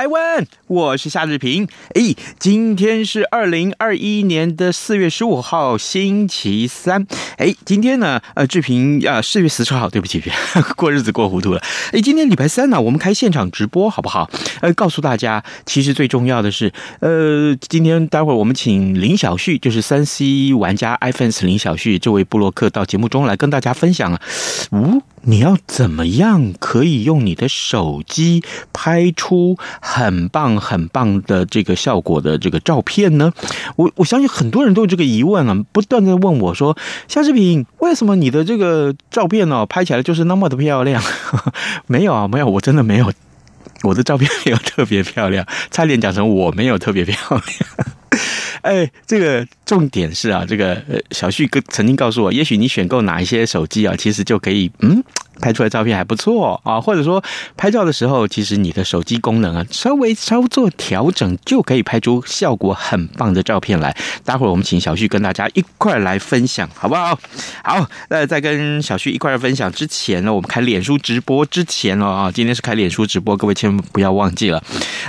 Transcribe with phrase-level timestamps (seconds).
[0.00, 0.46] 台湾！
[0.66, 1.68] 我是夏志平。
[1.94, 7.06] 哎，今天是二零二一年的四月十五号，星期三。
[7.36, 10.22] 哎，今天呢，呃，志平啊，四月十四号，对不起，
[10.74, 11.60] 过日子过糊涂了。
[11.92, 14.30] 哎，今天礼拜三呢，我们开现场直播，好不好？
[14.62, 24.22] 呃，告诉大家，其实最重要的是，呃，今天待会儿我们请林小旭，就是三 C 玩家 iPhone 林小旭这位布洛克到节目中来跟大家分享啊。
[24.72, 29.56] 呜，你要怎么样可以用你的手机拍出？
[29.80, 33.32] 很棒很棒的这个效果的这个照片呢，
[33.76, 36.76] 我我相信很多人都有这个疑问啊，不断在问我说
[37.08, 41.02] ：“夏志平，为什么你的这个照片呢，拍起来就是那么的漂亮？”
[41.86, 43.12] 没有啊，没有，我真的没有，
[43.82, 47.42] 我的照片没有特别漂亮，差点讲成我没有特别漂亮。
[48.62, 50.82] 哎，这个重点是啊，这个，
[51.12, 55.00] 小旭哥曾经告诉我，也许你选购哪一些手机啊，其实就可以嗯。
[55.40, 57.24] 拍出来照片还不错啊，或者说
[57.56, 63.96] 拍照的时候，其实你的手机功能啊，稍微稍作调整，就可以拍出效果很棒的照片来。
[64.22, 67.18] 待会儿我们请小旭跟大家一块来分享，好不好？
[67.64, 74.62] 好，那在跟小旭一块分享之前呢，我们开脸书直播之前哦啊，今天是开脸书直播，各位千万不要忘记了。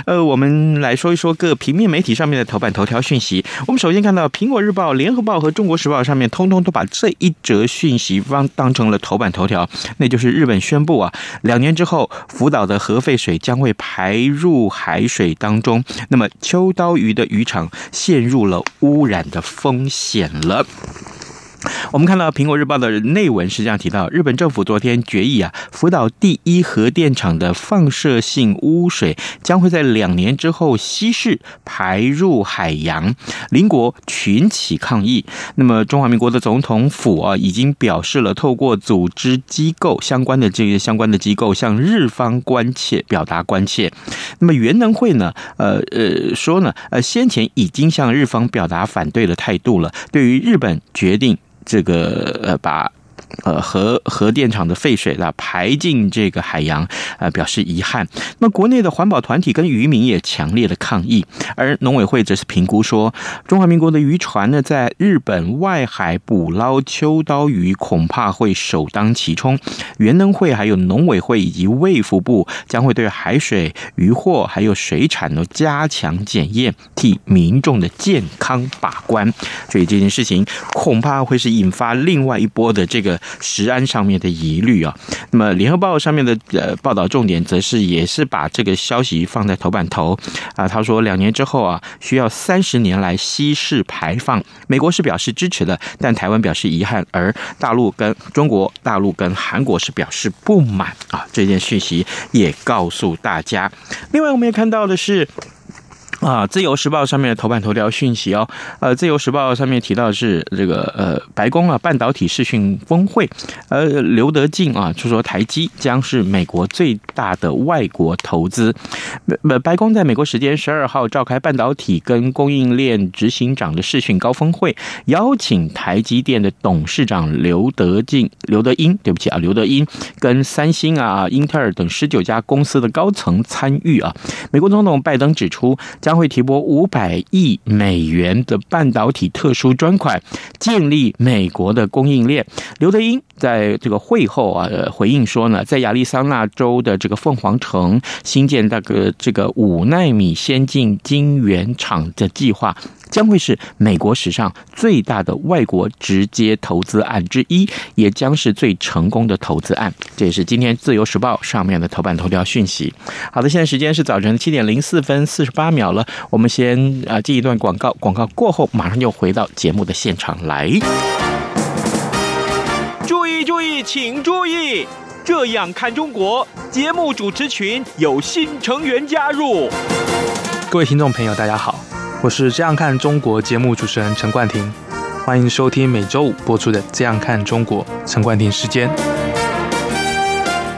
[0.06, 3.44] 呃，我们来说一说各平面媒体上面的头版头条讯息。
[3.66, 9.66] 我们首先看到《苹中国日报》、《联合报》和《中国时报》上面，通通都把这一则讯息方当成了头版头条，
[9.96, 10.18] 那就。
[10.18, 11.10] 是日本宣布啊，
[11.40, 20.64] 两年之后，福岛的核废水将会排入海水当中，那么秋刀鱼的渔场陷入了污染的风险了。
[21.92, 33.14] 我们看到《苹果日报》的内文是这样提到：日本政府昨天决议啊，福岛第一核电厂的放射性污水将会在两年之后稀释排入海洋，
[33.50, 35.24] 邻国群起抗议。
[35.56, 43.92] 那么中华民国的总统府啊，已经表示了，透过组织机构相关的这些相关的机构向日方关切，表达关切。
[44.38, 49.92] 那么原能会呢，呃呃说呢，呃先前已经向日方表达反对的态度了。
[50.10, 51.36] 对于日本决定。
[51.64, 52.90] 这个呃，把。
[53.44, 56.86] 呃，核核电厂的废水啦排进这个海洋，
[57.18, 58.06] 呃，表示遗憾。
[58.38, 61.24] 那国内的环保团体跟渔民也强烈的抗议，
[61.56, 63.12] 而农委会则是评估说，
[63.48, 69.58] 中华民国的渔船呢，在日本外海捕捞秋刀鱼，恐怕会首当其冲。
[69.98, 79.32] 原能会还有农委会以及卫福部将会对海水、渔获还有水产呢加强检验，替民众的健康把关。
[79.68, 80.44] 所以这件事情
[80.74, 83.20] 恐怕会是引发另外一波的这个。
[83.40, 84.94] 食安上面的疑虑啊，
[85.30, 90.18] 那么联合报上面的呃报道重点则是也是把这个消息放在头版头
[90.56, 103.70] 啊，他说两年之后啊，需要三十年来稀释排放，美国是表示支持的，但台湾表示遗憾，而大陆跟中国大陆跟韩国是表示不满啊，这件讯息也告诉大家。
[104.12, 105.28] 另外，我们也看到的是。
[106.22, 113.28] 啊，《自由时报》上面的头版头条讯息哦，呃，《自由时报》上面提到的是这个呃，白宫啊，半导体视讯峰会，
[113.68, 118.72] 呃，刘德进啊就说台积将是美国最大的外国投资。
[119.42, 129.84] 呃，白宫在美国时间十二号召开半导体跟供应链执行长的视讯高峰会，邀请台积电的董事长刘德进、刘德英，对不起啊，刘德英
[130.20, 134.14] 跟三星啊、英特尔等十九家公司的高层参与啊。
[134.52, 136.11] 美国总统拜登指出将。
[136.12, 140.22] 将会提拨五百亿美元的半导体特殊专款，
[140.58, 142.46] 建立美国的供应链。
[142.78, 152.76] 刘德英在这个会后啊，回应说呢，在亚利桑那州的这个凤凰城新建那个这个五纳米先进晶圆厂的计划。
[153.12, 159.92] 将会是美国史上最大的外国直接投资案之一，也将是最成功的投资案。
[160.16, 162.92] 这也是今天《自由时报》上面的头版头条讯息。
[163.30, 170.70] 好的，现在时间是早晨七点零四分四十八秒了，我们先啊进一段广告，广告过后马上就回到节目的现场来。
[173.06, 174.86] 注意注意，请注意，
[175.22, 179.68] 这样看中国节目主持群有新成员加入。
[180.70, 181.78] 各位听众朋友，大家好。
[182.22, 184.72] 我是这样看中国节目主持人陈冠廷。
[185.24, 188.88] 欢迎收听每周五播出的《这样看中国》陈冠廷时间。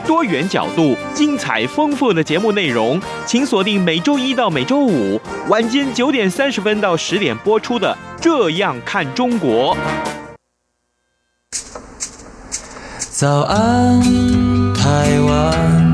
[0.07, 9.77] 多元角度、精彩丰富的节目内容，请锁定每周一到每周五晚间九点三十分到十点播出的《这样看中国》。
[13.11, 14.01] 早安，
[14.73, 15.94] 台湾，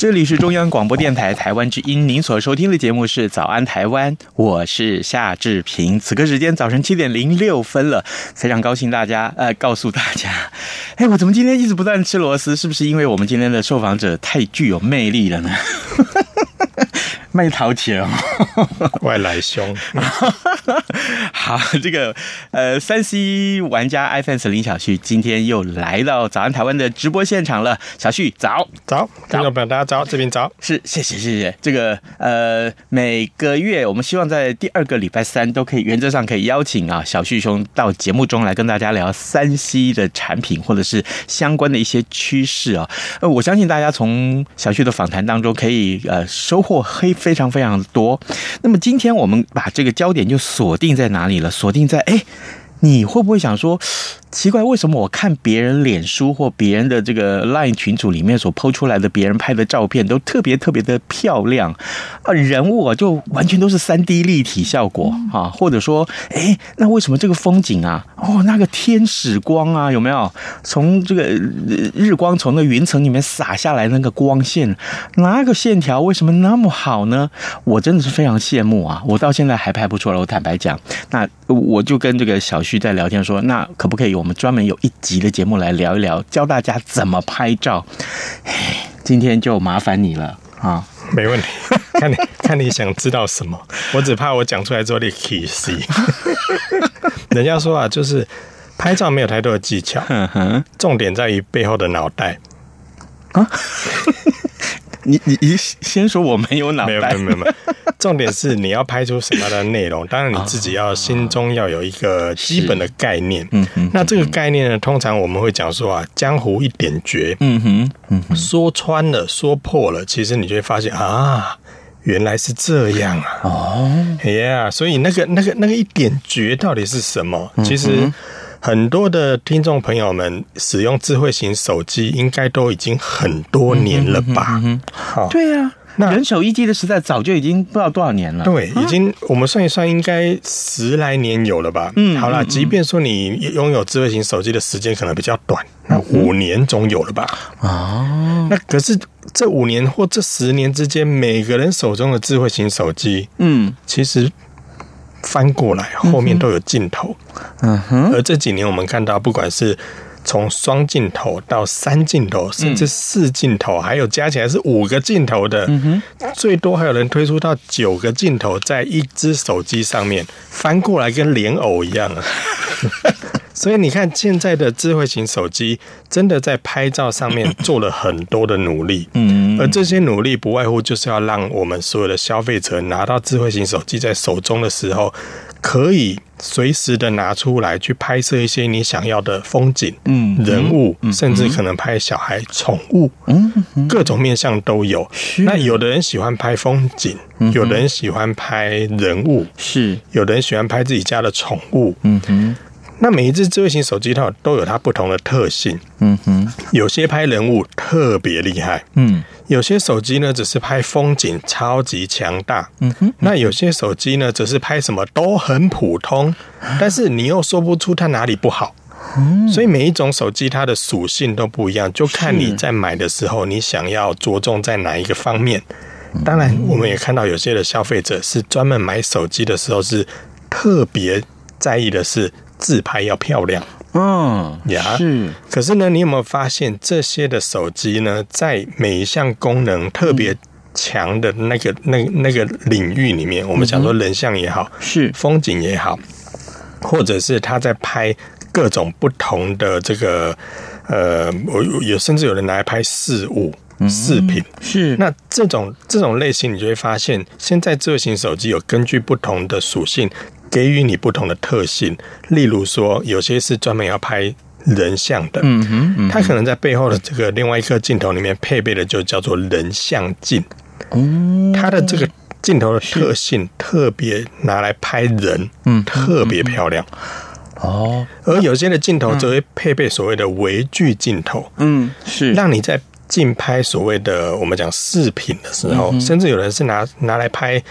[0.00, 6.00] 这里是中央广播电台台湾之音，您所收听的节目是《早安台湾》，我是夏志平。
[6.00, 8.02] 此刻时间早晨七点零六分了，
[8.34, 10.30] 非常高兴大家呃告诉大家，
[10.96, 12.56] 哎，我怎么今天一直不断吃螺丝？
[12.56, 15.50] 是不是因为我们今天的受访者太具有魅力了呢？
[17.32, 18.08] 卖桃钱哦，
[19.02, 19.76] 外来兄。
[21.32, 22.14] 好，这个
[22.50, 27.78] 呃，三 C 玩家 iFans 林小旭今天又来到早安台湾的直播现场了。
[27.98, 30.50] 小旭早早，听众朋友大家早，这边早。
[30.60, 31.56] 是，谢谢谢谢。
[31.62, 42.90] 这个呃，每个月我们希望在第二个礼拜三都可以，原则上可以邀请啊小旭兄到节目中来跟大家聊三 C 的产品或者是相关的一些趋势啊。
[43.20, 47.14] 呃，我相信大家从小旭的访谈当中可以呃收获黑。
[47.20, 48.18] 非常非常多，
[48.62, 51.50] 那么今天我们把这个焦点就锁定在哪里了？
[51.50, 52.24] 锁定在哎。
[52.80, 53.78] 你会不会想说，
[54.30, 61.74] 奇怪，为什么我看别人脸书或别人的这个 LINE 群组里面所 PO 出来的别人拍的照片都特别特别的漂亮
[62.22, 71.24] 啊，人物啊就完全都是三 D 立体效果啊，或者说，哎，那为什么这个风景啊，哦，那个天使光啊，有没有从这个
[71.94, 74.74] 日光从那云层里面洒下来那个光线，
[75.16, 77.30] 哪个线条为什么那么好呢？
[77.64, 80.16] 我真的是非常羡慕啊，我到现在还拍不出来。
[80.16, 80.80] 我坦白讲，
[81.10, 82.62] 那我就跟这个小。
[82.78, 87.84] 在聊天说，那可不可以我们专门有一集的节目来聊一聊，教大家怎么拍照？
[89.04, 90.86] 今天就麻烦你了啊！
[91.12, 91.48] 没问题，
[91.98, 93.60] 看你看你想知道什么，
[93.92, 95.76] 我只怕我讲出来之后你气死。
[97.30, 98.26] 人家说啊，就是
[98.78, 100.02] 拍照没有太多的技巧，
[100.78, 102.38] 重点在于背后的脑袋
[103.32, 103.50] 啊。
[105.04, 107.54] 你你你先说我没有脑袋，没有没有没有没有，
[107.98, 113.46] 重点是你要拍出什么样的内容，当然你自己要心中要有一个基本的概念。
[113.52, 117.36] 嗯哼，那这个概念呢，通常我们会讲说啊，江湖一点绝。
[117.40, 121.56] 嗯哼，嗯哼，说穿了，说破了，其实你就会发现啊，
[122.02, 123.40] 原来是这样啊。
[123.42, 127.50] 哦，哎呀，所以那个那个那个一点绝到底是什么？
[127.64, 128.10] 其实。
[128.60, 134.62] 很多的听众朋友们使用智慧型手机，应该都已经很多年了吧？
[134.92, 138.44] 好，对呀，那人手一机的时代早就已经不知道多少年了。
[138.44, 141.90] 对，已经我们算一算，应该十来年有了吧？
[141.96, 147.26] 嗯，好了，即便说你拥有智慧型手机的时间可能比较短，那五年总有了吧？
[147.60, 148.98] 哦，那可是
[149.32, 154.30] 这五年或这十年之间，每个人手中的智慧型手机，嗯，其实。
[155.22, 157.16] 翻过来，后面都有镜头。
[157.62, 158.12] 嗯哼。
[158.12, 159.78] 而这几年我们看到，不管是
[160.24, 166.32] 从双镜头到三镜头，甚至四镜头，还有加起来是五个镜头的，嗯哼。
[166.34, 172.22] 最多还有人推出到九个镜头，在一只手机上面翻过来，跟莲藕一样啊。
[173.60, 185.12] 所以你看，现在的智慧型手机真的在拍照上面做了很多的努力， 嗯，而这些努力不外乎就是要让我们所有的消费者拿到智慧型手机在手中的时候，
[185.60, 193.52] 可以随时的拿出来去拍摄一些你想要的风景，嗯，人物，甚至可能拍小孩、宠物，嗯，
[193.86, 195.06] 各种面向都有。
[195.40, 197.14] 那有的人喜欢拍风景，
[197.52, 202.56] 有的人喜欢拍人物，是，有的人喜欢拍自己家的宠物，嗯哼。
[203.02, 216.34] 那每一只智慧型手机套都有它不同的特性，嗯哼，有些拍人物特别厉害，嗯，有些手机呢只是拍风景超级强大，嗯哼，那有些手机呢只是拍什么都很普通，
[216.78, 218.74] 但是你又说不出它哪里不好，
[219.16, 225.62] 嗯，所以每一种手机它的属性都不一样，就看你在买的时候你想要着重在哪一个方面。
[226.22, 230.06] 当然，我们也看到有些的消费者是专门买手机的时候是
[230.50, 231.22] 特别
[231.58, 232.30] 在意的是。
[232.60, 233.64] 自拍要漂亮，
[233.94, 235.28] 嗯，呀，是。
[235.50, 240.36] 可是呢，你有没有发现这些的手机呢，在每一项功能特别
[240.74, 245.98] 强的那个、那那个领域里面，我们讲说人像也好，是风景也好，
[246.80, 248.14] 或者是他在拍
[248.52, 250.36] 各种不同的这个，
[250.86, 253.52] 呃，我有甚至有人拿来拍事物。
[253.88, 254.44] 饰品。
[254.60, 260.06] 是那这种这种类型，你就会发现，现在智慧型手机有根据不同的属性，
[260.50, 261.96] 给予你不同的特性。
[262.28, 270.42] 例如说，有些是专门要拍人像的，嗯哼，嗯哼，它可能在背后的这个另外一颗镜头里面配备的就叫做人像镜。
[270.90, 272.08] 哦，它的这个
[272.42, 276.84] 镜头的特性特别拿来拍人，嗯，特别漂亮。
[277.56, 282.32] 哦，而有些的镜头则会配备所谓的微距镜头，嗯，是。
[282.32, 287.62] 让你在近拍所谓的我们讲饰品的时候，甚至有人是拿拿来拍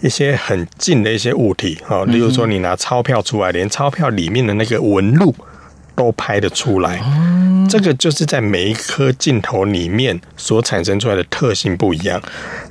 [0.00, 5.34] 一些很近的一些物体，哦，例如说你拿钞票出来，连钞票里面的那个纹路
[5.94, 7.02] 都拍得出来。
[7.68, 12.18] 这个就是在每一颗镜头里面所产生出来的特性不一样。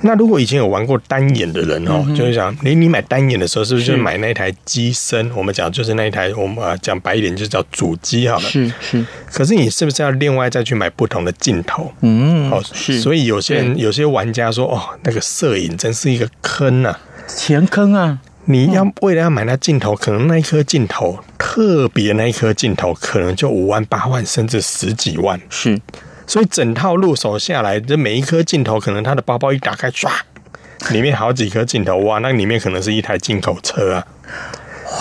[0.00, 5.30] 那如果以前有玩过单眼的人哦，就是想你你买单眼的时候，是不是就买那台机身？
[5.36, 8.40] 我们讲就是那一台，我们啊讲白一点就叫主机好了。
[8.40, 9.06] 是是。
[9.30, 11.92] 可是你是不是要另外再去买不同的镜头？
[12.00, 13.00] 嗯，哦，是。
[13.00, 18.18] 所以有些人有些玩家说，哦，那个摄影真是一个坑啊，钱坑啊。
[18.50, 25.38] 你要为了要买那镜头，可能那一颗镜头特别那一颗镜头，可能就五万八万甚至十几万。
[25.50, 25.78] 是，
[26.26, 30.10] 所以整套入手下来，这每一颗镜头，可能他的包包一打开，唰，
[30.90, 34.06] 里面好几颗镜头，哇，那里面可能是一台进口车啊。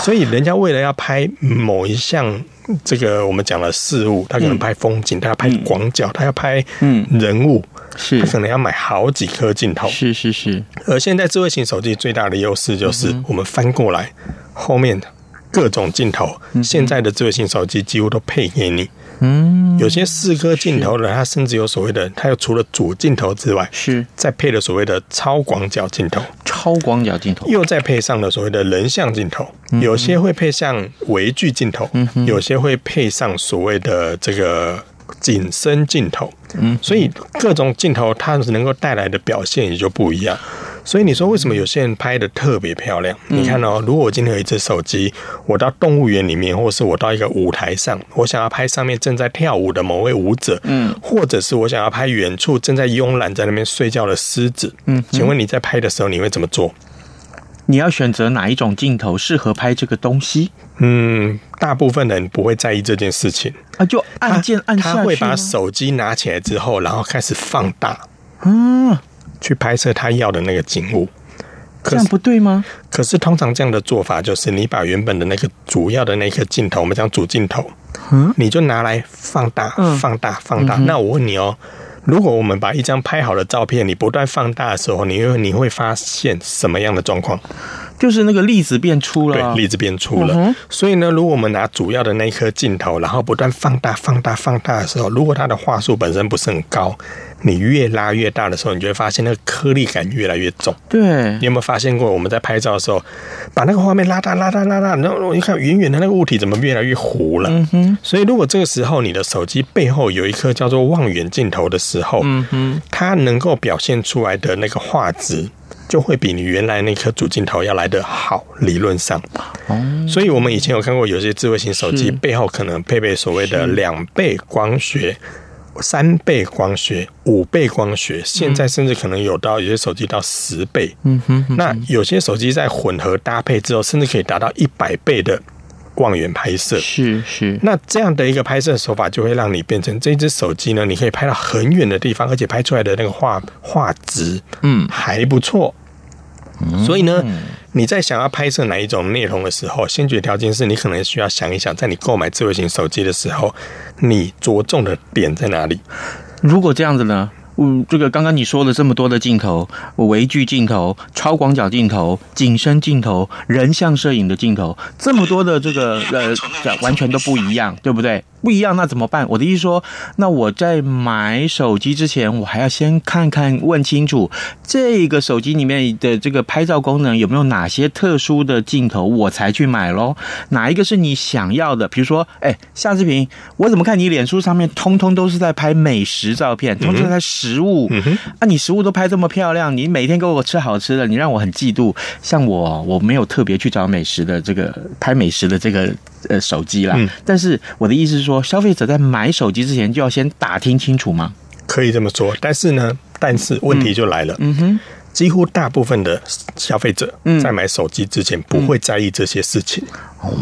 [0.03, 2.41] 所以人家为了要拍某一项
[2.83, 7.63] 这个我们讲的事物，他可能拍风景，他要拍广角，他要拍嗯人物。
[7.95, 9.87] 是，他可能要买好几颗镜头。
[9.87, 10.63] 是是是。
[10.85, 14.11] 而现在智慧型手机最大的优势就是，我们翻过来
[14.53, 15.01] 后面
[15.51, 18.87] 各种镜头，现在的智慧型手机几乎都配给你。
[19.19, 26.21] 嗯，有些四颗镜头的，它甚至有所谓的，它有除了主镜头之外，是再配了所谓的超广角镜头。
[26.45, 29.47] 超广角镜头，又再配上了所谓的人像镜头。
[29.81, 31.89] 有些会配上微距镜头，
[32.25, 34.83] 有些会配上所谓的这个。
[35.19, 37.09] 景深镜头，嗯，所以
[37.39, 40.37] 各种镜头它能够带来的表现也就不一样。
[40.83, 43.17] 所以你说为什么有些人拍的特别漂亮？
[43.27, 45.13] 你看哦，如果我今天有一只手机，
[45.45, 56.73] 我到动物园里面，或是我到一个舞台上，我想要拍上面正在跳舞的某位舞者，嗯，或者是我想要拍远处正在慵懒在那边睡觉的狮子，嗯，请问你在拍的时候你会怎么做？
[57.67, 60.51] 你要选择哪一种镜头适合拍这个东西？
[60.77, 64.97] 嗯，大部分人不会在意这件事情啊，就按键按下去。
[64.97, 67.99] 他会把手机拿起来之后，然后开始放大，
[68.43, 68.97] 嗯，
[69.39, 71.07] 去拍摄他要的那个景物。
[71.83, 72.65] 这样不对吗？
[72.89, 77.69] 可是通常这样的做法就是，你把原本的那个主要的那颗镜头，我们讲主镜头，
[78.11, 79.69] 嗯，你就拿来放大、
[79.99, 80.75] 放大、放大。
[80.75, 81.57] 那我问你哦。
[82.07, 87.37] 如果我们把一张拍好的照片，你不断放大的时候，你会你会发现什么样的状况？
[87.99, 90.33] 就是那个粒子变粗了，对，粒子变粗了。
[90.35, 96.95] 嗯、所以呢，如果我们拿主要的那一颗镜头，然后不断放大、放大、放大的时候，如果它的画素本身不是很高。
[97.43, 100.73] 你越拉越大的时候，你就会发现那个颗粒感越来越重。
[100.89, 102.11] 对，你有没有发现过？
[102.11, 102.99] 我们在拍照的时候，
[103.53, 107.49] 把那个画面拉大、拉大、拉大，然后你看远远的那个物体怎么越来越糊了？
[107.51, 107.97] 嗯哼。
[108.01, 115.47] 所以，如果这个时候你的手机背后有一颗叫做望远镜头的时候，嗯哼，它能够表现出来的那个画质
[115.87, 118.45] 就会比你原来那颗主镜头要来得好。
[118.59, 119.21] 理论上，
[119.67, 125.17] 哦，所以我们以前有看过有些智慧型手机背后可能配备所谓的两倍光学。
[125.79, 130.91] 三倍光学、五倍光学，现在甚至可能有到有些手机到十倍。
[131.03, 135.39] 嗯哼，那有些手机在混合搭配之后，甚至可以达到一百倍的
[135.97, 136.79] 望远拍摄。
[136.79, 145.73] 是是，那这样的一个拍摄手法，就会让你变成这只手机呢，你可以拍到很远的地方，而且拍出来的那个画画质，嗯，还不错。
[146.85, 147.23] 所以呢，
[147.73, 153.53] 你在想要拍摄哪一种内容的时候，先决条件是你可能需要想一想，在你购买智慧型手机的时候，
[153.99, 155.79] 你着重的点在哪里？
[156.41, 157.29] 如果这样子呢？
[157.57, 166.33] 嗯，这个刚刚你说了这么多的镜头，微距镜头、超广角镜头、景深镜头、人像摄影的镜头，这么多的这个呃，
[166.81, 168.23] 完全都不一样，对不对？
[168.41, 169.27] 不一样，那怎么办？
[169.29, 169.83] 我的意思说，
[170.17, 174.29] 那我在买手机之前，我还要先看看、问清楚
[174.63, 180.15] 这个手机里面的这个拍照功能有没有哪些特殊的镜头，我才去买咯。
[180.49, 181.87] 哪一个是你想要的？
[181.87, 183.27] 比如说，哎，夏志平，
[183.57, 191.93] 我怎么看你脸书上面通通都是在拍美食照片，通通在食物，嗯哼，啊，你食物都拍这么漂亮，你每天给我吃好吃的，你让我很嫉妒。
[192.21, 195.93] 像我，我没有特别去找美食的这个拍美食的这个。
[196.29, 201.33] 呃，手机啦，嗯，但是我的意思是说，消费者在买手机之前就要先打听清楚吗？
[201.65, 204.79] 可以这么说，但是呢，但是问题就来了，嗯，嗯哼，
[205.13, 206.21] 几乎大部分的
[206.55, 209.83] 消费者在买手机之前不会在意这些事情，
[210.21, 210.33] 哦，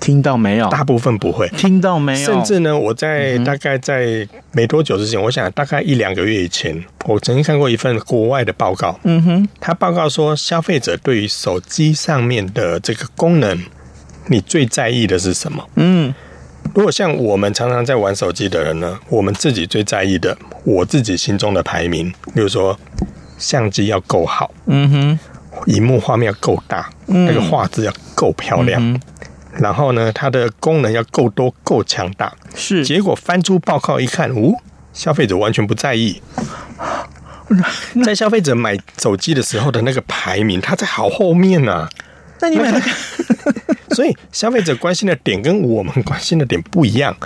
[0.00, 0.68] 听到没有？
[0.68, 2.26] 大部分不会听到没有？
[2.26, 8.98] 甚至呢，我在大概在没多久之前，我想大概一两个月以前，我曾经看过一份国外的报告。
[9.04, 13.58] 嗯哼，他报告说，消费者对于手机上面的这个功能，
[14.28, 15.68] 你最在意的是什么？
[15.76, 16.14] 嗯，
[16.74, 22.78] 如果像我们常常在玩手机的人呢，我们自己最在意的，我自己心中的排名，比如说
[23.38, 25.18] 相机要够好，嗯哼，
[25.66, 29.00] 荧幕画面要够大，那个画质要够漂亮。
[29.56, 32.34] 然后呢，它的功能要够多、够强大。
[32.56, 34.52] 是，结果翻出报告一看，哦，
[34.92, 36.20] 消费者完全不在意。
[38.04, 41.90] 在消费者买手机的时候的那个排名，它在好后面呢、啊。
[42.40, 42.80] 那你买了，
[43.94, 47.16] 所以消费者关心的点跟我们关心的点不一样。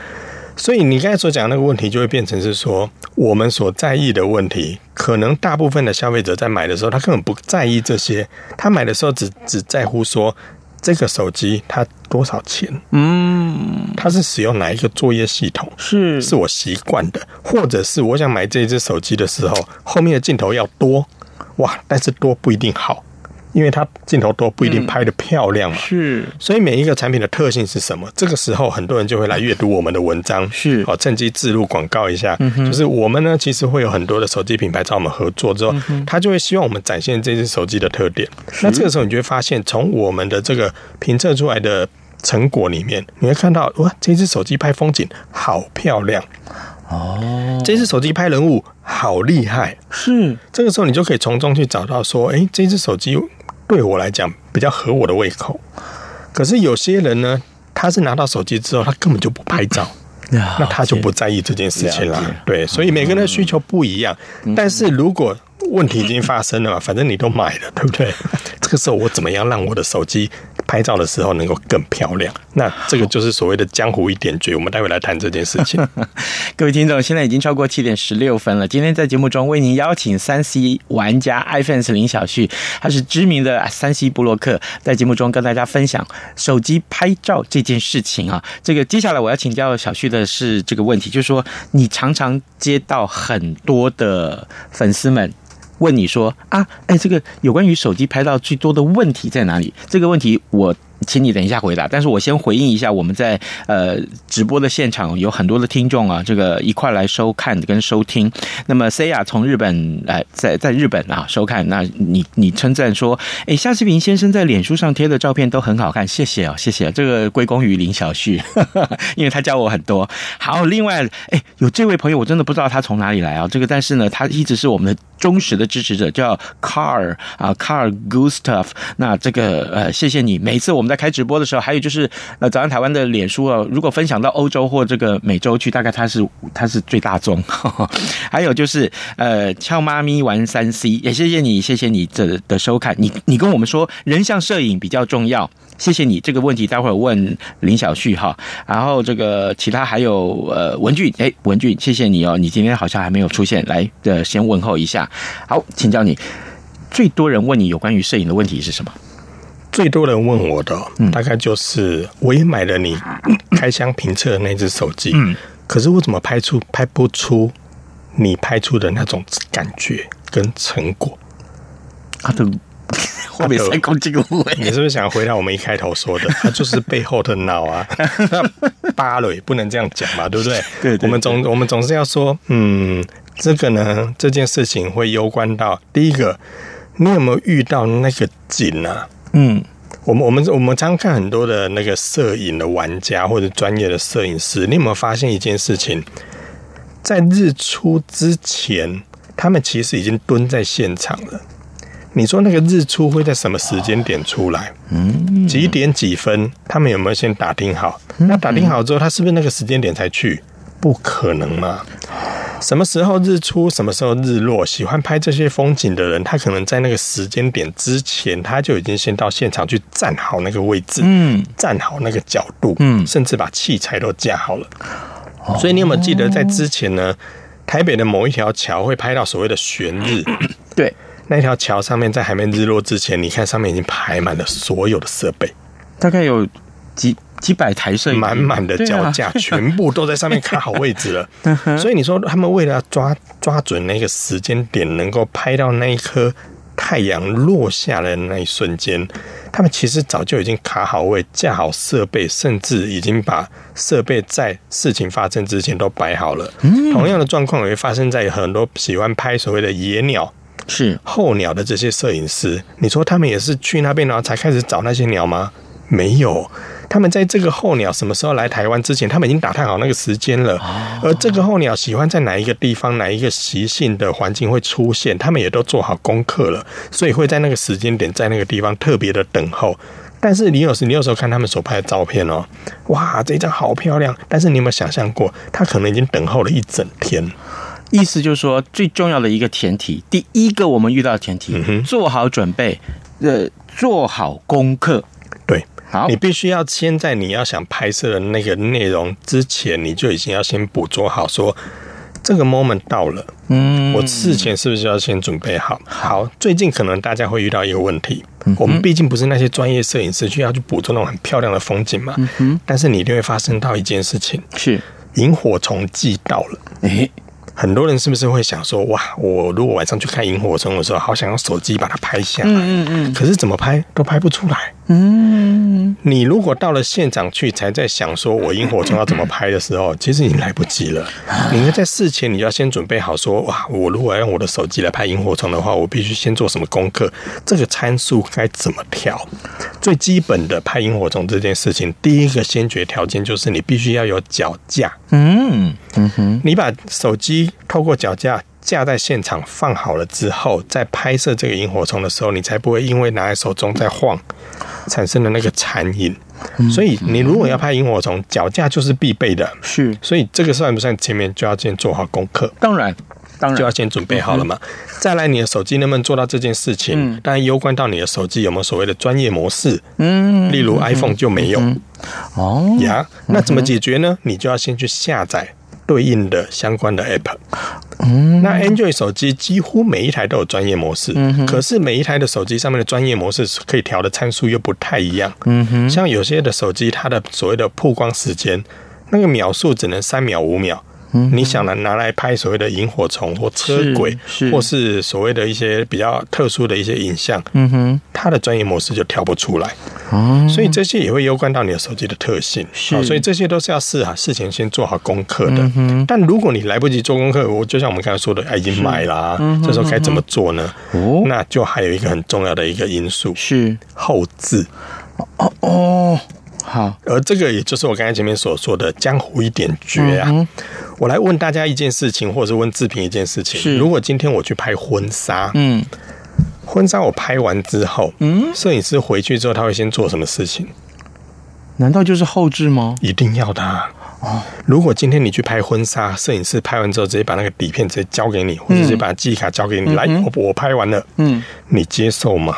[0.56, 8.28] 所以你刚才所讲那个问题，就会变成是说，我们所在意的问题，可能大部分的消费者在买的时候，他根本不在意这些。
[8.56, 10.34] 他买的时候只只在乎说。
[10.80, 12.68] 这个手机它多少钱？
[12.92, 15.68] 嗯，它是使用哪一个作业系统？
[15.76, 21.04] 是是我习惯的，或者是我想买这只手机的时候，后面的镜头要多
[21.56, 23.02] 哇，但是多不一定好。
[23.52, 28.08] 因为它镜头多不一定拍的漂亮嘛，嗯、是，所以每一个产品的特性是什么？
[28.14, 38.28] 这个时候很多人就会来阅读我们的文章，是，哦趁机置入广告一下，嗯哼，就是我们呢其实会有很多的手机品牌找我们合作之后，嗯，他就会希望我们展现这支手机的特点。
[38.62, 41.88] 那这个时候你就会发现，从我们的这个评测出来的
[42.22, 46.22] 成果里面，你会看到哇，这支手机拍风景好漂亮。
[46.90, 50.36] 哦，这支手机拍人物好厉害，是。
[50.50, 53.18] 这个时候你就可以从中去找到说，哎，这支手机。
[53.68, 55.60] 对我来讲比较合我的胃口，
[56.32, 57.40] 可是有些人呢，
[57.74, 59.86] 他是拿到手机之后，他根本就不拍照，
[60.30, 62.20] 那他就不在意这件事情了。
[62.46, 64.16] 对，所以每个人的需求不一样，
[64.56, 65.36] 但是如果
[65.70, 68.10] 问题已经发生了嘛，反正你都买了，对不对？
[68.60, 70.30] 这个时候我怎么样让我的手机
[70.68, 72.32] 拍照的时候能够更漂亮？
[72.52, 74.54] 那这个就是所谓的江湖一点诀。
[74.54, 75.84] 我们待会来谈这件事情。
[76.56, 78.68] 各位听众，现在已经超过七点十六分了。
[78.68, 82.48] 今天在节目中为您邀请三 C 玩家 iPhone 林小旭，
[82.82, 88.44] 他是知名的三 C 部洛克，在节目中跟大家分享手机拍照这件事情啊。
[88.62, 95.32] 这个接下来我要请教小旭的是这个问题，就是说你常常接到很多的粉丝们。
[95.78, 99.72] 问你说啊，哎，这个有关于手机拍到最多的问题在哪里？
[99.88, 100.74] 这个问题我。
[101.06, 108.30] 请你等一下回答，但是我先回应一下，我们在呃直播的现场有很多的听众啊，这个一块来收看跟收听。
[108.66, 118.42] 那么 Saya 从日本来，在在日本啊收看，那你你称赞说，哎，夏志平先生在脸书上贴的照片都很好看，谢谢哦，谢谢，这个归功于林小旭，
[119.14, 120.08] 因为他教我很多。
[120.40, 130.87] 好，另外，哎，有这位朋友，我真的不知道他从哪里来啊，这个但是呢，他一直是我们的忠实的支持者，叫 Car 啊，Car Gustav，那这个呃，谢谢你，每次我们。
[130.88, 137.42] 在开直播的时候，还有就是呃，早上台湾的脸书啊，如果分享到欧洲或这个美洲去，大概它是它是最大宗。
[138.32, 142.94] 还有就是呃，俏妈咪玩三 C，也谢谢你，谢谢你的的收看。
[142.98, 148.36] 你你跟我们说人像摄影比较重要，谢谢你这个问题，待会儿问林小旭哈。
[148.66, 155.08] 然后这个其他还有呃文俊，哎文俊，谢谢你哦，你今天好像还没有出现，来的先问候一下。
[155.46, 156.18] 好，请教你，
[156.90, 158.92] 最多人问你有关于摄影的问题是什么？
[159.78, 160.76] 最多人问我的，
[161.12, 162.98] 大概就是我也买了你
[163.56, 165.36] 开箱评测的那只手机，嗯，
[165.68, 167.48] 可是我怎么拍出拍不出
[168.16, 171.16] 你拍出的那种感觉跟成果？
[172.20, 172.44] 他的
[173.30, 174.12] 后面三公斤
[174.56, 176.28] 你是不是想回到我们一开头说的？
[176.42, 177.86] 他 就是背后的脑啊，
[178.96, 180.60] 芭蕾不能这样讲嘛，对不对？
[180.82, 183.00] 对，对，对，我们总我们总是要说，嗯，
[183.36, 186.36] 这个呢，这件事情会攸关到第一个，
[186.96, 189.08] 你有没有遇到那个景啊？
[189.32, 189.62] 嗯，
[190.04, 196.02] 我们我们我们常看很多的那个摄影的玩家或者专业的摄影师，你有没有发现一件事情？
[197.02, 199.02] 在日出之前，
[199.36, 201.40] 他们其实已经蹲在现场了。
[202.14, 204.72] 你说那个日出会在什么时间点出来？
[204.90, 206.50] 嗯，几点几分？
[206.66, 208.00] 他们有没有先打听好？
[208.16, 210.42] 那打听好之后，他是不是那个时间点才去？
[210.80, 211.80] 不可能嘛。
[212.60, 214.66] 什么时候日出，什么时候日落？
[214.66, 224.66] 喜欢拍这些风景的人，他可能在那个时间点之前，他就已经先到现场去站好那个位置，嗯，站好那个角度，嗯，甚至把器材都架好了。
[225.60, 227.14] 所以你有没有记得，在之前呢，
[227.64, 230.24] 台北的某一条桥会拍到所谓的悬日？
[230.74, 230.92] 对，
[231.28, 235.54] 那条桥上面在还没日落之前，你看上面已经排满了所有的设备，
[236.00, 236.44] 大概有
[236.96, 237.16] 几。
[237.40, 241.28] 几百台摄影，满满的脚架，全部都在上面卡好位置了。
[241.78, 246.32] 所以你说他们为了抓抓准那个时间点，能够拍到那一颗
[246.76, 249.06] 太阳落下的那一瞬间，
[249.50, 256.52] 他们其实早就已经卡好位、架好设备，甚至已经把设备在事情发生之前都摆好了。
[256.60, 260.32] 嗯，同样的状况也会发生在很多喜欢拍所谓的野鸟、
[260.68, 262.62] 是候鸟的这些摄影师。
[262.78, 265.50] 你说他们也是去那边然后才开始找那些鸟吗？
[265.88, 266.50] 没有。
[266.90, 270.58] 他们在这个候鸟什么时候来台湾之前，他们已经打探好那个时间了。
[271.02, 279.78] 而这个候鸟喜欢在哪一个地方、哪一个习性的环境会出现，他们也都做好功课了，所以会在那个时间点，在那个地方特别的等候。
[280.18, 282.44] 但是你有时，你有时候看他们所拍的照片哦，
[282.86, 284.16] 哇，这张好漂亮！
[284.26, 287.30] 但是你有没有想象过，他可能已经等候了一整天？
[287.90, 292.80] 意思就是说，最重要的一个前提，第一个我们遇到的前提，嗯，做好准备，
[293.20, 295.04] 呃，做好功课。
[295.90, 301.56] 好，你必须要先在你要想拍摄的那个内容之前，你就已经要先捕捉好，说
[302.22, 305.80] 这个 moment 到了，嗯，我事前是不是要先准备好？
[305.86, 308.22] 好，最近可能大家会遇到一个问题，
[308.58, 314.80] 我们毕竟不是那些专业摄影师，需要去捕捉那种很漂亮的风景嘛，嗯，但是你一定会发生到一件事情，是。
[315.14, 317.10] 萤火虫季到了，诶。
[317.54, 331.06] 很多人是不是会想说，哇，我如果晚上去看萤火虫的时候，好想用手机把它拍下来，嗯嗯，可是怎么拍都拍不出来，嗯，你如果到了现场去，才在想说我萤火虫要怎么拍的时候，其实已经来不及了。
[331.52, 337.12] 你应该在事前你要先准备好，说，哇，我如果要用我的手机来拍萤火虫的话，我必须先做什么功课？
[337.44, 339.20] 这个参数该怎么调？
[339.80, 347.50] 最基本的拍萤火虫这件事情，第一个先决条件就是你必须要有脚架，嗯嗯哼，你把手机。
[347.68, 354.20] 透过脚架架在现场放好了之后，在拍摄这个萤火虫的时候，你才不会因为拿在手中在晃，
[354.88, 356.14] 产生了那个残影。
[356.70, 359.50] 所以，你如果要拍萤火虫，脚架就是必备的。
[359.62, 362.52] 是，所以这个算不算前面就要先做好功课？
[362.60, 362.94] 当然，
[363.40, 364.58] 当然就要先准备好了嘛。
[365.00, 367.18] 再来，你的手机能不能做到这件事情？
[367.22, 369.82] 当然，攸关到你的手机有没有所谓的专业模式。
[369.96, 371.60] 嗯，例如 iPhone 就没有。
[372.34, 374.18] 哦呀，那怎么解决呢？
[374.22, 375.54] 你就要先去下载。
[375.88, 377.34] 对应的相关的 App，
[378.00, 388.62] 嗯，那 Android 手机几乎每一台都有专业模式，嗯，可是每一台的手机上面的专业模式可以调的参数又不太一样，嗯哼，像有些的手机，它的所谓的曝光时间，
[389.08, 390.84] 那个秒数只能三秒五秒。
[391.12, 394.16] 嗯、你想拿拿来拍所谓的萤火虫或车轨，
[394.52, 399.74] 或是所谓的一些比较特殊的一些影像，嗯哼，它的专业模式就调不出来，
[400.10, 405.56] 哦，所以这些也会攸关到你的手机的特性，是，所以这些都是要试啊，事前先做好功课的。
[405.58, 410.74] 嗯哼，但如果你来不及做功课，我就像我们刚才说的，啊、已经买了、啊，嗯、这时候该怎么做呢？
[410.92, 413.76] 哦，那就还有一个很重要的一个因素是。
[413.94, 414.66] 后置，
[415.36, 416.20] 哦哦。
[416.68, 420.28] 好，而这个也就是我刚才前面所说的江湖一点诀啊。
[420.30, 420.46] 嗯、
[420.98, 425.82] 我来问大家一件事情，或者是问志平一件事情：是如果今天我去拍婚纱，嗯，
[426.66, 430.68] 婚纱我拍完之后，嗯，摄影师回去之后，他会先做什么事情？
[431.78, 432.94] 难道就是后置吗？
[433.00, 433.90] 一定要的啊。
[434.20, 442.56] 哦，如果今天你去拍婚纱，摄影师拍完之后直接把那个底片直接交给你，或者直接把记忆卡交给你，嗯、来，我我拍完了，嗯，你接受吗？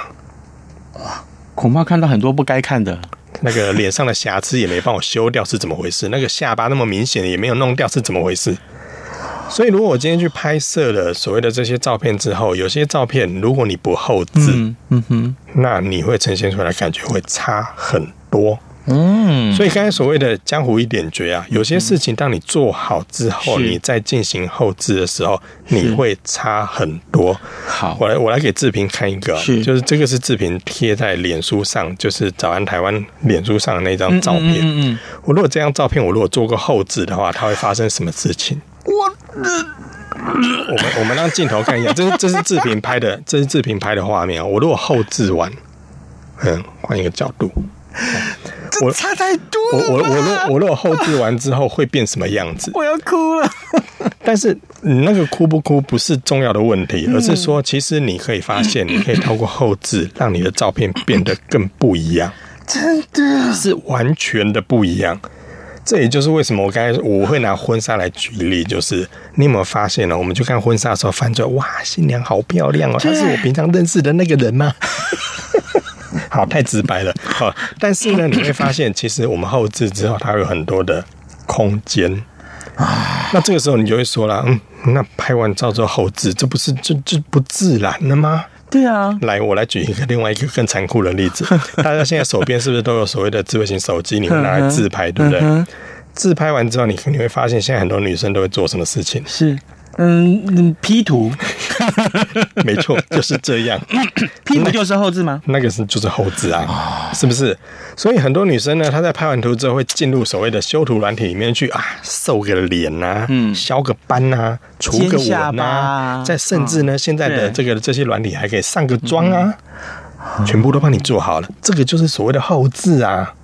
[0.94, 1.22] 哇，
[1.54, 2.98] 恐怕看到很多不该看的。
[3.40, 6.08] 那个脸上的瑕疵也没帮我修掉，是怎么回事？
[6.08, 8.56] 那个下巴那么明显也没有弄掉，是怎么回事？
[9.48, 18.56] 所以，如果我今天去拍摄了所谓的这些照片之后，有些照片如果你不后置，嗯，嗯哼，那你会呈现出来感觉会差很多。
[18.92, 27.38] 嗯，所以刚才所谓的江湖一点诀啊，有些事情当你做好之后，你再进行后置的时候，你会差很多。
[27.66, 34.58] 好，我来我来给志平看一个，是就是这个是志平贴在脸书上，就是早安台湾脸书上的那张照片。
[34.60, 38.60] 嗯，我如果这张照片我如果做过后置的话，它会发生什么事情？
[38.84, 38.92] 我，
[39.36, 44.42] 我们我们让镜头看一下，这是这是志平拍的，这是志平拍的画面。
[44.50, 45.52] 我如果后置完，
[46.42, 47.50] 嗯，换一个角度。
[48.82, 49.88] 我差太多了。
[49.90, 52.70] 我我我若我若后置完之后会变什么样子？
[52.74, 53.50] 我要哭了。
[54.24, 62.32] 但是你那个哭不哭不是重要的问题，而是说，其实你可以发现，你可以透过后置让你的照片变得更不一样。
[62.66, 65.20] 真的是完全的不一样。
[65.84, 70.16] 这也就是为什么我刚才我会拿婚纱来举例，就是你有没有发现呢？
[70.16, 72.96] 我们去看婚纱的时候翻出来，哇，新娘好漂亮哦！
[73.00, 74.72] 她是我平常认识的那个人吗？
[76.40, 77.14] 好，太直白了。
[77.22, 81.04] 好，但是呢， 你会发现，其实我们后置之后，它有很多的
[81.46, 82.10] 空间
[82.76, 83.28] 啊。
[83.34, 84.58] 那这个时候，你就会说了，嗯，
[84.94, 88.44] 那拍完照之后后置，这不是这这不自然了吗？
[88.70, 89.16] 对啊。
[89.20, 91.44] 来，我来举一个另外一个更残酷的例子。
[91.82, 94.18] 大家现在手边是不是都有所谓的智慧型手机？
[94.18, 95.42] 你们拿来自拍，对不对？
[96.14, 99.22] 自拍完之后，你你会发现，现在很多女生都会做什么事情？
[99.26, 99.58] 是。
[100.02, 101.30] 嗯嗯，P 图，
[102.64, 103.78] 没错，就是这样。
[104.44, 105.42] P 图就是后置吗？
[105.44, 107.56] 那个是就是后置啊，是不是？
[107.96, 119.52] 所以很多女生呢，她在拍完图之后会进入所谓的修图软体里面去啊，瘦个脸呐、啊，嗯，消个斑呐、啊，除个纹呐、啊，再甚至呢，现在的这个这些软体还可以上个妆啊，
[120.46, 123.34] 全部都帮你做好了，这个就是所谓的后置啊。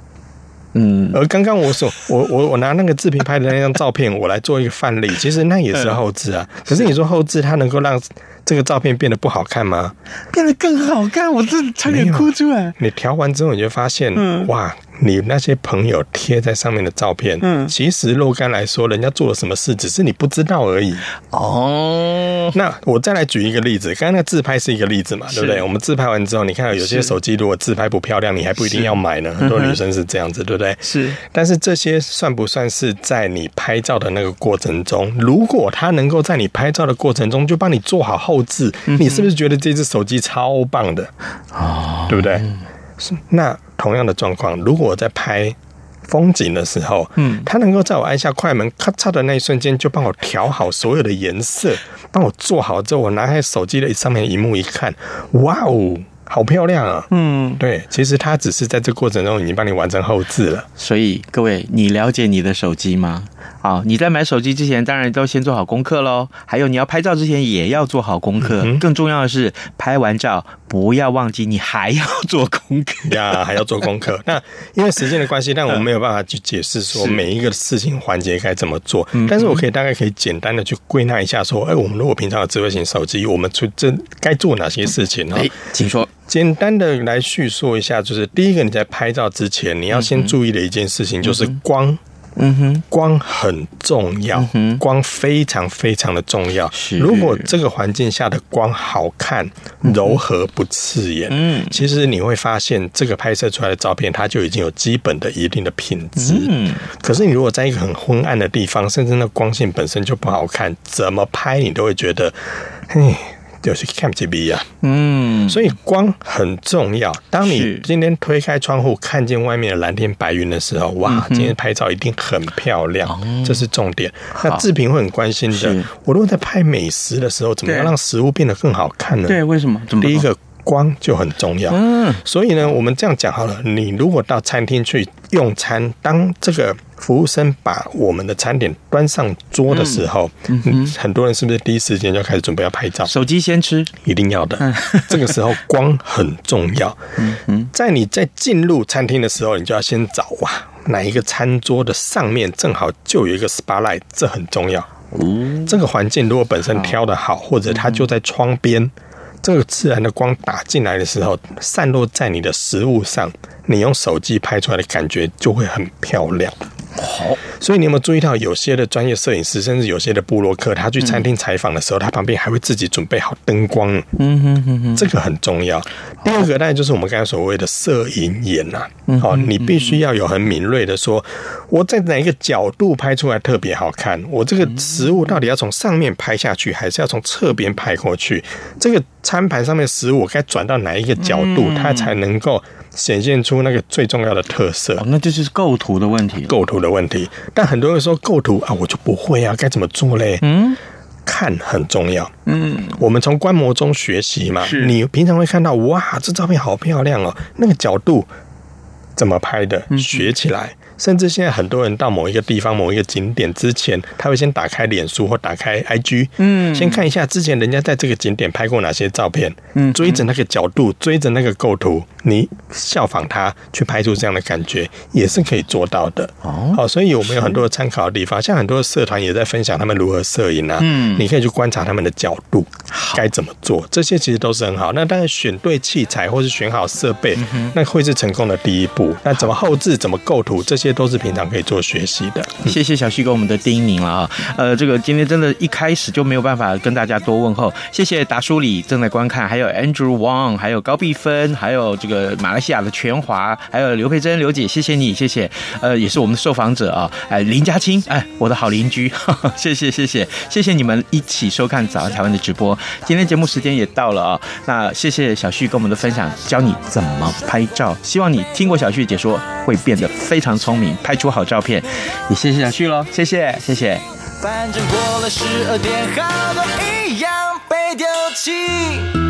[0.78, 6.46] 嗯，而刚刚我所 我我我拿那个自评拍的那张照片，我来做一个范例，其实那也是后置啊。
[6.66, 8.00] 可是你说后置它能够让
[8.44, 9.92] 这个照片变得不好看吗？
[10.32, 12.72] 变得更好看，我这差点哭出来。
[12.78, 14.74] 你调完之后，你就发现，嗯、哇！
[15.00, 20.96] 你那些朋友贴在上面的照片，嗯，其实若干来说，人家做了什么事，只是你不知道而已。
[21.30, 25.62] 哦，那我再来举一个例子，刚刚那自拍是一个例子嘛，对不对？
[25.62, 29.34] 我们自拍完之后，你看到有些手机如果自拍不漂亮，你还不一定要买呢。
[29.34, 30.76] 很多女生是这样子，对不对？
[30.80, 31.12] 是。
[31.32, 35.12] 但是这些算不算是在你拍照的那个过程中？
[35.18, 41.06] 如果他能够在你拍照的过程中就帮你做好后置，你是不是觉得这只手机超棒的？
[41.52, 42.40] 哦，对不对？
[42.98, 43.56] 是那。
[43.76, 45.54] 同样的状况，如果我在拍
[46.02, 51.74] 风景的时候，嗯，它能够在我按下快门咔嚓的那一瞬间，就帮我调好所有的颜色，
[52.12, 54.94] 帮我做好之后，我拿开手机的上面荧幕一看，
[55.32, 57.06] 哇哦，好漂亮啊！
[57.10, 60.64] 嗯，对，其实它只是在这过程中已经帮你完成后置了。
[60.74, 63.24] 所以各位，你了解你的手机吗？
[63.60, 66.28] 好，你在买手机之前，当然都先做好功课喽。
[66.44, 68.62] 还有，你要拍照之前也要做好功课。
[68.64, 74.20] 嗯、更重要的是，拍完照不要忘记，你还要做功课呀，还要做功课。
[74.26, 74.40] 那
[74.74, 79.06] 因为时间的关系，但我们没有办法去解释说每一个事情环节该怎么做。
[79.28, 85.36] 但是我可以大概可以简单的去归纳一下，说，哎，我们如果平常有智慧型手机，我们出这该做哪些事情呢？
[85.72, 86.08] 请说。
[86.26, 91.86] 简单的来叙述一下，就是第一个，你在拍照之前，你要先注意的一件事情就是光。
[91.86, 91.98] 嗯
[92.56, 94.46] 哼，光很重要，
[94.78, 96.70] 光非常非常的重要。
[97.00, 99.48] 如果这个环境下的光好看、
[99.94, 106.34] 柔和不刺眼，嗯，其实你会发现这个拍摄出来的照片，它就已经有基本的一定的品质。
[106.48, 112.32] 嗯，可是你如果在一个很昏暗的地方，甚至那光线本身就不好看，怎么拍你都会觉得，
[112.88, 113.14] 嘿。
[113.66, 117.12] 就是看 G B 啊，嗯，所以光很重要。
[117.28, 124.08] 当你今天推开窗户看见外面的蓝天白云的时候，哇，今天拍照一定很漂亮，这是重点。
[124.44, 129.26] 那志平会很关心的，我如果在拍美食的时候，怎么样让食物变得更好看呢？
[129.26, 129.82] 对，为什么？
[130.00, 130.36] 第一个。
[130.66, 143.06] 光就很重要，嗯，所以呢，我们这样讲好了，你如果到餐厅去用餐，当这个服务生把我们的餐点端上桌的时候，嗯，嗯，很多人是不是第一时间就开始准备要拍照？
[143.06, 144.74] 手机先吃，一定要的。
[145.08, 150.50] 这个时候光很重要，嗯嗯，在你在进入餐厅的时候，你就要先找哇，
[150.86, 154.84] 哪一个餐桌的上面正好就有一个 spotlight，这很重要。
[155.20, 158.90] 嗯，这个环境如果本身挑的好，或者它就在窗边。
[159.46, 163.30] 这个自然的光打进来的时候，散落在你的食物上，
[163.66, 166.52] 你用手机拍出来的感觉就会很漂亮。
[166.98, 173.90] 好，所以你有没有注意到，有些的专业摄影师，甚至有些的布洛克，他去餐厅采访的时候，他旁边还会自己准备好灯光。
[174.18, 175.80] 嗯哼哼哼，这个很重要。
[176.24, 178.86] 第二个，当然就是我们刚才所谓的摄影眼呐。
[179.20, 181.24] 好，你必须要有很敏锐的说，
[181.68, 184.22] 我在哪一个角度拍出来特别好看？
[184.30, 188.42] 我这个食物到底要从上面拍下去，还是要从侧边拍过去？
[188.80, 192.62] 这个餐盘上面的食物该转到哪一个角度，它才能够？
[192.96, 196.40] 显现出那个最重要的特色，哦，那就是构图的问题。
[196.46, 200.38] 构图的问题，但很多人说构图啊，我就不会啊，该怎么做嘞？
[200.42, 200.76] 嗯，
[201.24, 202.28] 看很重要。
[202.46, 204.64] 嗯，我们从观摩中学习嘛。
[204.64, 208.26] 是，你平常会看到哇，这照片好漂亮哦，那个角度
[209.14, 209.82] 怎么拍的？
[209.98, 210.74] 学起来。
[210.96, 226.28] 嗯甚至现在很多人到某一个地方、某一个景点之前，他会先打开脸书或打开 IG，嗯，先看一下之前人家在这个景点拍过哪些照片，嗯，追着那个角度，追着那个构图，你效仿他去拍出这样的感觉，也是可以做到的。
[226.40, 232.64] 哦，好，所以我们有很多的参考的地方，像很多的社团也在分享他们如何摄影啊，嗯，你可以去观察他们的角度
[233.14, 234.94] 该怎么做，这些其实都是很好。
[234.94, 237.36] 那当然选对器材或是选好设备，
[237.74, 239.14] 那会是成功的第一步。
[239.22, 240.85] 那怎么后置，怎么构图这些。
[240.86, 242.40] 这些都是平常可以做学习的。
[242.64, 244.30] 谢谢小旭给我们的叮咛了啊！
[244.56, 247.74] 呃，这个今天真的一开始就没有办法跟大家多问候。
[247.90, 255.50] 谢谢达叔里正在观看，还有 Andrew Wang，还有高碧芬，还有这个马来西亚的全华，还有刘佩珍刘姐，谢谢你，谢谢。
[255.80, 262.78] 呃，也是我们的受访者啊，哎，林家青，哎，我的好邻居，呵 呵谢谢谢谢谢谢你们一起收看早安台湾的直播。
[263.04, 267.96] 今天节目时间也到了啊，那谢谢小旭跟我们的分享，教你怎么拍照。
[268.04, 271.82] 希望你听过小旭解说，会变得非常聪拍出好照片，
[272.28, 273.04] 你谢谢小旭喽。
[273.10, 274.00] 谢谢，谢谢。
[274.40, 276.62] 反正过了十二点，好多
[277.08, 277.30] 一样
[277.68, 279.25] 被丢弃。